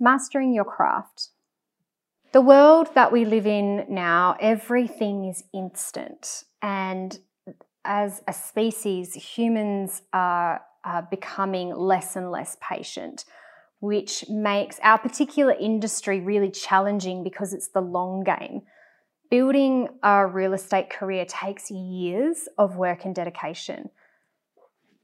Mastering 0.00 0.52
your 0.52 0.64
craft. 0.64 1.30
The 2.32 2.40
world 2.40 2.88
that 2.94 3.10
we 3.10 3.24
live 3.24 3.46
in 3.46 3.86
now, 3.88 4.36
everything 4.38 5.24
is 5.24 5.44
instant. 5.52 6.44
And 6.62 7.18
as 7.84 8.22
a 8.28 8.32
species, 8.32 9.14
humans 9.14 10.02
are, 10.12 10.60
are 10.84 11.08
becoming 11.10 11.74
less 11.74 12.16
and 12.16 12.30
less 12.30 12.56
patient, 12.60 13.24
which 13.80 14.24
makes 14.28 14.78
our 14.82 14.98
particular 14.98 15.54
industry 15.58 16.20
really 16.20 16.50
challenging 16.50 17.24
because 17.24 17.52
it's 17.52 17.68
the 17.68 17.80
long 17.80 18.22
game. 18.24 18.62
Building 19.30 19.88
a 20.02 20.26
real 20.26 20.52
estate 20.52 20.90
career 20.90 21.24
takes 21.24 21.70
years 21.70 22.48
of 22.56 22.76
work 22.76 23.04
and 23.04 23.14
dedication. 23.14 23.90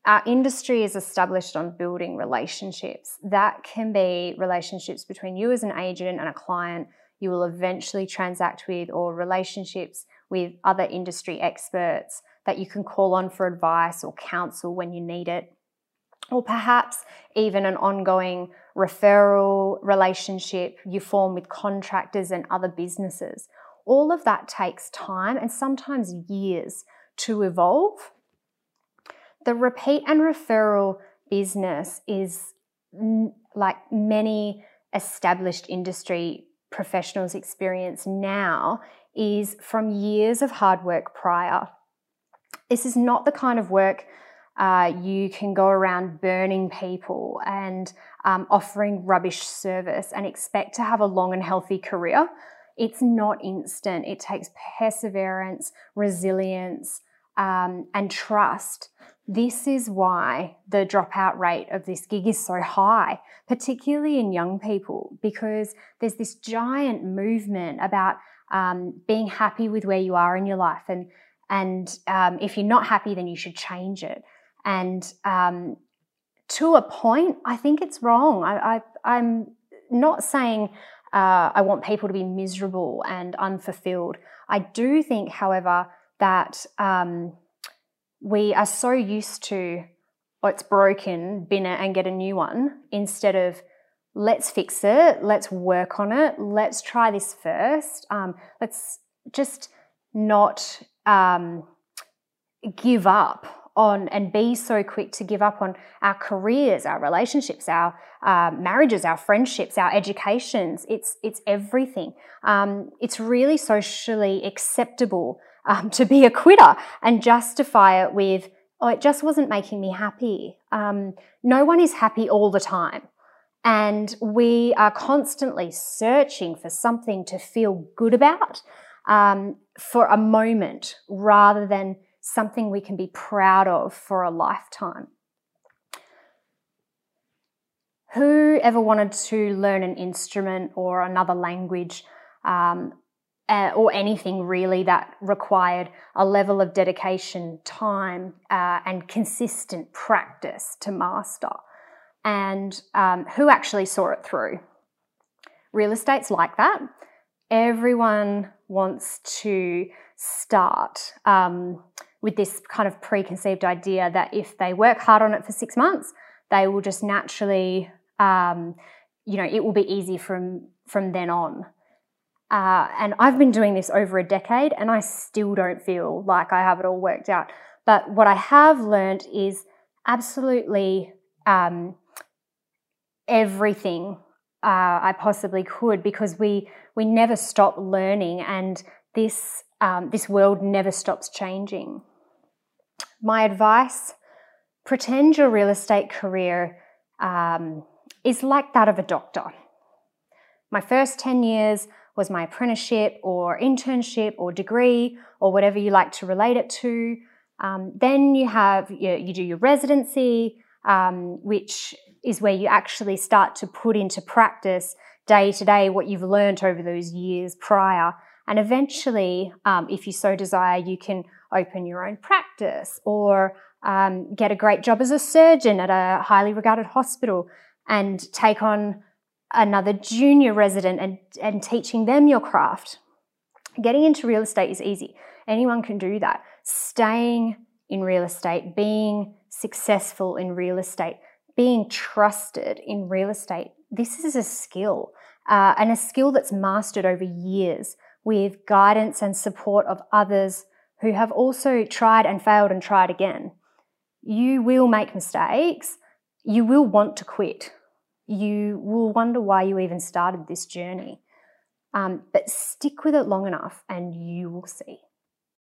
Our 0.06 0.22
industry 0.26 0.84
is 0.84 0.96
established 0.96 1.56
on 1.56 1.76
building 1.78 2.16
relationships. 2.16 3.18
That 3.22 3.62
can 3.62 3.92
be 3.92 4.34
relationships 4.36 5.02
between 5.02 5.36
you 5.36 5.50
as 5.50 5.62
an 5.62 5.72
agent 5.78 6.20
and 6.20 6.28
a 6.28 6.34
client 6.34 6.88
you 7.20 7.30
will 7.30 7.44
eventually 7.44 8.06
transact 8.06 8.64
with, 8.68 8.90
or 8.90 9.14
relationships 9.14 10.04
with 10.28 10.52
other 10.62 10.82
industry 10.82 11.40
experts 11.40 12.22
that 12.44 12.58
you 12.58 12.66
can 12.66 12.84
call 12.84 13.14
on 13.14 13.30
for 13.30 13.46
advice 13.46 14.04
or 14.04 14.12
counsel 14.14 14.74
when 14.74 14.92
you 14.92 15.00
need 15.00 15.28
it. 15.28 15.50
Or 16.30 16.42
perhaps 16.42 17.04
even 17.34 17.64
an 17.64 17.76
ongoing 17.76 18.50
referral 18.76 19.78
relationship 19.82 20.78
you 20.84 21.00
form 21.00 21.34
with 21.34 21.48
contractors 21.48 22.30
and 22.30 22.44
other 22.50 22.68
businesses. 22.68 23.48
All 23.86 24.12
of 24.12 24.24
that 24.24 24.48
takes 24.48 24.90
time 24.90 25.38
and 25.38 25.50
sometimes 25.50 26.14
years 26.28 26.84
to 27.18 27.42
evolve. 27.42 28.10
The 29.44 29.54
repeat 29.54 30.02
and 30.06 30.20
referral 30.20 30.98
business 31.30 32.00
is 32.06 32.54
like 33.54 33.76
many 33.92 34.64
established 34.94 35.66
industry 35.68 36.44
professionals 36.70 37.34
experience 37.34 38.06
now 38.06 38.80
is 39.14 39.56
from 39.60 39.90
years 39.90 40.42
of 40.42 40.50
hard 40.50 40.84
work 40.84 41.14
prior. 41.14 41.68
This 42.68 42.86
is 42.86 42.96
not 42.96 43.24
the 43.24 43.32
kind 43.32 43.58
of 43.58 43.70
work 43.70 44.06
uh, 44.56 44.92
you 45.02 45.30
can 45.30 45.52
go 45.52 45.66
around 45.66 46.20
burning 46.20 46.70
people 46.70 47.40
and 47.44 47.92
um, 48.24 48.46
offering 48.50 49.04
rubbish 49.04 49.42
service 49.42 50.12
and 50.14 50.24
expect 50.26 50.74
to 50.76 50.82
have 50.82 51.00
a 51.00 51.06
long 51.06 51.32
and 51.32 51.42
healthy 51.42 51.78
career. 51.78 52.28
It's 52.76 53.02
not 53.02 53.44
instant. 53.44 54.06
It 54.06 54.20
takes 54.20 54.50
perseverance, 54.78 55.72
resilience, 55.94 57.00
um, 57.36 57.86
and 57.94 58.10
trust 58.10 58.90
this 59.26 59.66
is 59.66 59.88
why 59.88 60.56
the 60.68 60.84
dropout 60.84 61.38
rate 61.38 61.68
of 61.70 61.86
this 61.86 62.04
gig 62.04 62.26
is 62.26 62.38
so 62.38 62.60
high, 62.60 63.20
particularly 63.48 64.18
in 64.18 64.32
young 64.32 64.58
people, 64.58 65.18
because 65.22 65.74
there's 66.00 66.16
this 66.16 66.34
giant 66.34 67.02
movement 67.02 67.78
about 67.80 68.16
um, 68.52 69.00
being 69.08 69.26
happy 69.26 69.68
with 69.70 69.86
where 69.86 69.98
you 69.98 70.14
are 70.14 70.36
in 70.36 70.44
your 70.44 70.58
life, 70.58 70.82
and 70.88 71.08
and 71.48 71.98
um, 72.06 72.38
if 72.40 72.56
you're 72.56 72.66
not 72.66 72.86
happy, 72.86 73.14
then 73.14 73.26
you 73.26 73.36
should 73.36 73.56
change 73.56 74.02
it. 74.02 74.22
And 74.64 75.10
um, 75.24 75.76
to 76.48 76.74
a 76.74 76.82
point, 76.82 77.38
I 77.44 77.56
think 77.56 77.80
it's 77.80 78.02
wrong. 78.02 78.44
I, 78.44 78.80
I 79.04 79.18
am 79.18 79.52
not 79.90 80.24
saying 80.24 80.70
uh, 81.12 81.52
I 81.54 81.62
want 81.62 81.84
people 81.84 82.08
to 82.08 82.12
be 82.12 82.24
miserable 82.24 83.04
and 83.08 83.34
unfulfilled. 83.36 84.16
I 84.48 84.58
do 84.58 85.02
think, 85.02 85.30
however, 85.30 85.86
that 86.24 86.64
um, 86.78 87.34
we 88.22 88.54
are 88.54 88.64
so 88.64 88.92
used 88.92 89.44
to, 89.44 89.84
oh, 90.42 90.48
it's 90.48 90.62
broken, 90.62 91.44
bin 91.44 91.66
it 91.66 91.78
and 91.78 91.94
get 91.94 92.06
a 92.06 92.10
new 92.10 92.34
one, 92.34 92.80
instead 92.90 93.36
of 93.36 93.60
let's 94.14 94.48
fix 94.50 94.82
it, 94.84 95.22
let's 95.22 95.50
work 95.52 96.00
on 96.00 96.12
it, 96.12 96.38
let's 96.38 96.80
try 96.80 97.10
this 97.10 97.34
first. 97.34 98.06
Um, 98.10 98.36
let's 98.58 99.00
just 99.32 99.68
not 100.14 100.80
um, 101.04 101.64
give 102.74 103.06
up 103.06 103.70
on 103.76 104.08
and 104.08 104.32
be 104.32 104.54
so 104.54 104.82
quick 104.82 105.12
to 105.12 105.24
give 105.24 105.42
up 105.42 105.60
on 105.60 105.74
our 106.00 106.14
careers, 106.14 106.86
our 106.86 107.00
relationships, 107.00 107.68
our 107.68 107.98
uh, 108.24 108.50
marriages, 108.58 109.04
our 109.04 109.18
friendships, 109.18 109.76
our 109.76 109.92
educations. 109.92 110.86
It's 110.88 111.18
it's 111.22 111.42
everything. 111.46 112.14
Um, 112.44 112.90
it's 112.98 113.20
really 113.20 113.58
socially 113.58 114.42
acceptable 114.44 115.40
um, 115.66 115.90
to 115.90 116.04
be 116.04 116.24
a 116.24 116.30
quitter 116.30 116.76
and 117.02 117.22
justify 117.22 118.04
it 118.04 118.12
with, 118.12 118.50
oh, 118.80 118.88
it 118.88 119.00
just 119.00 119.22
wasn't 119.22 119.48
making 119.48 119.80
me 119.80 119.92
happy. 119.92 120.58
Um, 120.72 121.14
no 121.42 121.64
one 121.64 121.80
is 121.80 121.94
happy 121.94 122.28
all 122.28 122.50
the 122.50 122.60
time. 122.60 123.02
And 123.64 124.14
we 124.20 124.74
are 124.76 124.90
constantly 124.90 125.70
searching 125.70 126.54
for 126.54 126.68
something 126.68 127.24
to 127.26 127.38
feel 127.38 127.86
good 127.96 128.12
about 128.12 128.60
um, 129.08 129.56
for 129.78 130.06
a 130.06 130.18
moment 130.18 130.96
rather 131.08 131.66
than 131.66 131.96
something 132.20 132.70
we 132.70 132.80
can 132.80 132.96
be 132.96 133.10
proud 133.12 133.66
of 133.66 133.94
for 133.94 134.22
a 134.22 134.30
lifetime. 134.30 135.08
Who 138.14 138.60
ever 138.62 138.80
wanted 138.80 139.12
to 139.12 139.56
learn 139.56 139.82
an 139.82 139.96
instrument 139.96 140.72
or 140.74 141.02
another 141.02 141.34
language 141.34 142.04
um, 142.44 142.92
uh, 143.48 143.70
or 143.74 143.92
anything 143.92 144.42
really 144.42 144.82
that 144.84 145.14
required 145.20 145.90
a 146.14 146.24
level 146.24 146.60
of 146.60 146.72
dedication, 146.72 147.58
time, 147.64 148.34
uh, 148.50 148.80
and 148.86 149.06
consistent 149.06 149.92
practice 149.92 150.76
to 150.80 150.90
master, 150.90 151.50
and 152.24 152.82
um, 152.94 153.26
who 153.36 153.48
actually 153.48 153.84
saw 153.86 154.10
it 154.10 154.24
through. 154.24 154.60
Real 155.72 155.92
estate's 155.92 156.30
like 156.30 156.56
that. 156.56 156.80
Everyone 157.50 158.50
wants 158.68 159.20
to 159.42 159.86
start 160.16 161.12
um, 161.26 161.82
with 162.22 162.36
this 162.36 162.62
kind 162.68 162.88
of 162.88 163.00
preconceived 163.02 163.64
idea 163.64 164.10
that 164.12 164.32
if 164.32 164.56
they 164.56 164.72
work 164.72 164.98
hard 164.98 165.20
on 165.20 165.34
it 165.34 165.44
for 165.44 165.52
six 165.52 165.76
months, 165.76 166.14
they 166.50 166.66
will 166.66 166.80
just 166.80 167.02
naturally, 167.02 167.90
um, 168.18 168.74
you 169.26 169.36
know, 169.36 169.44
it 169.44 169.62
will 169.62 169.72
be 169.72 169.92
easy 169.92 170.16
from 170.16 170.68
from 170.86 171.12
then 171.12 171.30
on. 171.30 171.66
Uh, 172.54 172.86
and 173.00 173.14
I've 173.18 173.36
been 173.36 173.50
doing 173.50 173.74
this 173.74 173.90
over 173.90 174.16
a 174.16 174.22
decade 174.22 174.72
and 174.78 174.88
I 174.88 175.00
still 175.00 175.56
don't 175.56 175.82
feel 175.82 176.22
like 176.24 176.52
I 176.52 176.60
have 176.60 176.78
it 176.78 176.86
all 176.86 177.00
worked 177.00 177.28
out. 177.28 177.50
But 177.84 178.08
what 178.08 178.28
I 178.28 178.34
have 178.34 178.78
learned 178.80 179.26
is 179.34 179.64
absolutely 180.06 181.12
um, 181.46 181.96
everything 183.26 184.18
uh, 184.62 185.02
I 185.02 185.16
possibly 185.18 185.64
could 185.64 186.04
because 186.04 186.38
we 186.38 186.70
we 186.94 187.04
never 187.04 187.34
stop 187.34 187.74
learning 187.76 188.40
and 188.42 188.80
this 189.16 189.64
um, 189.80 190.10
this 190.10 190.28
world 190.28 190.62
never 190.62 190.92
stops 190.92 191.30
changing. 191.30 192.02
My 193.20 193.42
advice: 193.42 194.14
pretend 194.86 195.36
your 195.38 195.50
real 195.50 195.70
estate 195.70 196.08
career 196.08 196.78
um, 197.18 197.82
is 198.22 198.44
like 198.44 198.74
that 198.74 198.88
of 198.88 199.00
a 199.00 199.02
doctor. 199.02 199.46
My 200.70 200.80
first 200.80 201.18
ten 201.18 201.42
years 201.42 201.88
was 202.16 202.30
my 202.30 202.44
apprenticeship 202.44 203.18
or 203.22 203.58
internship 203.58 204.34
or 204.38 204.52
degree 204.52 205.18
or 205.40 205.52
whatever 205.52 205.78
you 205.78 205.90
like 205.90 206.12
to 206.12 206.26
relate 206.26 206.56
it 206.56 206.70
to. 206.70 207.16
Um, 207.60 207.92
then 207.94 208.34
you 208.34 208.48
have 208.48 208.90
you, 208.90 209.12
you, 209.12 209.32
do 209.32 209.42
your 209.42 209.58
residency, 209.58 210.56
um, 210.84 211.42
which 211.42 211.94
is 212.24 212.40
where 212.40 212.52
you 212.52 212.66
actually 212.66 213.16
start 213.16 213.54
to 213.56 213.66
put 213.66 213.96
into 213.96 214.20
practice 214.20 214.96
day 215.26 215.52
to 215.52 215.64
day 215.64 215.88
what 215.88 216.08
you've 216.08 216.22
learned 216.22 216.62
over 216.62 216.82
those 216.82 217.12
years 217.12 217.54
prior. 217.56 218.12
And 218.46 218.58
eventually, 218.58 219.52
um, 219.64 219.86
if 219.88 220.06
you 220.06 220.12
so 220.12 220.36
desire, 220.36 220.78
you 220.78 220.98
can 220.98 221.24
open 221.54 221.86
your 221.86 222.06
own 222.06 222.16
practice 222.16 223.00
or 223.04 223.56
um, 223.82 224.34
get 224.34 224.50
a 224.50 224.56
great 224.56 224.82
job 224.82 225.00
as 225.00 225.10
a 225.10 225.18
surgeon 225.18 225.80
at 225.80 225.90
a 225.90 226.22
highly 226.22 226.52
regarded 226.52 226.86
hospital 226.86 227.48
and 227.88 228.32
take 228.32 228.62
on 228.62 229.02
another 229.54 229.92
junior 229.92 230.52
resident 230.52 231.00
and, 231.00 231.18
and 231.40 231.62
teaching 231.62 232.04
them 232.04 232.28
your 232.28 232.40
craft. 232.40 232.98
Getting 233.82 234.04
into 234.04 234.26
real 234.26 234.42
estate 234.42 234.70
is 234.70 234.80
easy. 234.80 235.16
Anyone 235.48 235.82
can 235.82 235.98
do 235.98 236.18
that. 236.20 236.42
Staying 236.62 237.56
in 237.88 238.02
real 238.02 238.22
estate, 238.22 238.74
being 238.74 239.34
successful 239.50 240.36
in 240.36 240.52
real 240.52 240.78
estate, 240.78 241.16
being 241.56 241.88
trusted 241.88 242.80
in 242.86 243.08
real 243.08 243.30
estate, 243.30 243.72
this 243.90 244.24
is 244.24 244.34
a 244.34 244.42
skill 244.42 245.12
uh, 245.48 245.74
and 245.76 245.90
a 245.90 245.96
skill 245.96 246.32
that's 246.32 246.52
mastered 246.52 247.04
over 247.04 247.24
years 247.24 247.96
with 248.24 248.66
guidance 248.66 249.22
and 249.22 249.36
support 249.36 249.86
of 249.86 250.00
others 250.12 250.64
who 251.00 251.12
have 251.12 251.30
also 251.30 251.84
tried 251.84 252.26
and 252.26 252.42
failed 252.42 252.70
and 252.70 252.82
tried 252.82 253.10
again. 253.10 253.52
You 254.22 254.62
will 254.62 254.88
make 254.88 255.14
mistakes. 255.14 255.98
You 256.44 256.64
will 256.64 256.86
want 256.86 257.16
to 257.18 257.24
quit 257.24 257.72
you 258.26 258.80
will 258.82 259.12
wonder 259.12 259.40
why 259.40 259.62
you 259.62 259.78
even 259.78 260.00
started 260.00 260.46
this 260.46 260.66
journey. 260.66 261.20
Um, 261.92 262.22
but 262.32 262.50
stick 262.50 263.04
with 263.04 263.14
it 263.14 263.28
long 263.28 263.46
enough 263.46 263.84
and 263.88 264.14
you 264.14 264.50
will 264.50 264.66
see. 264.66 264.98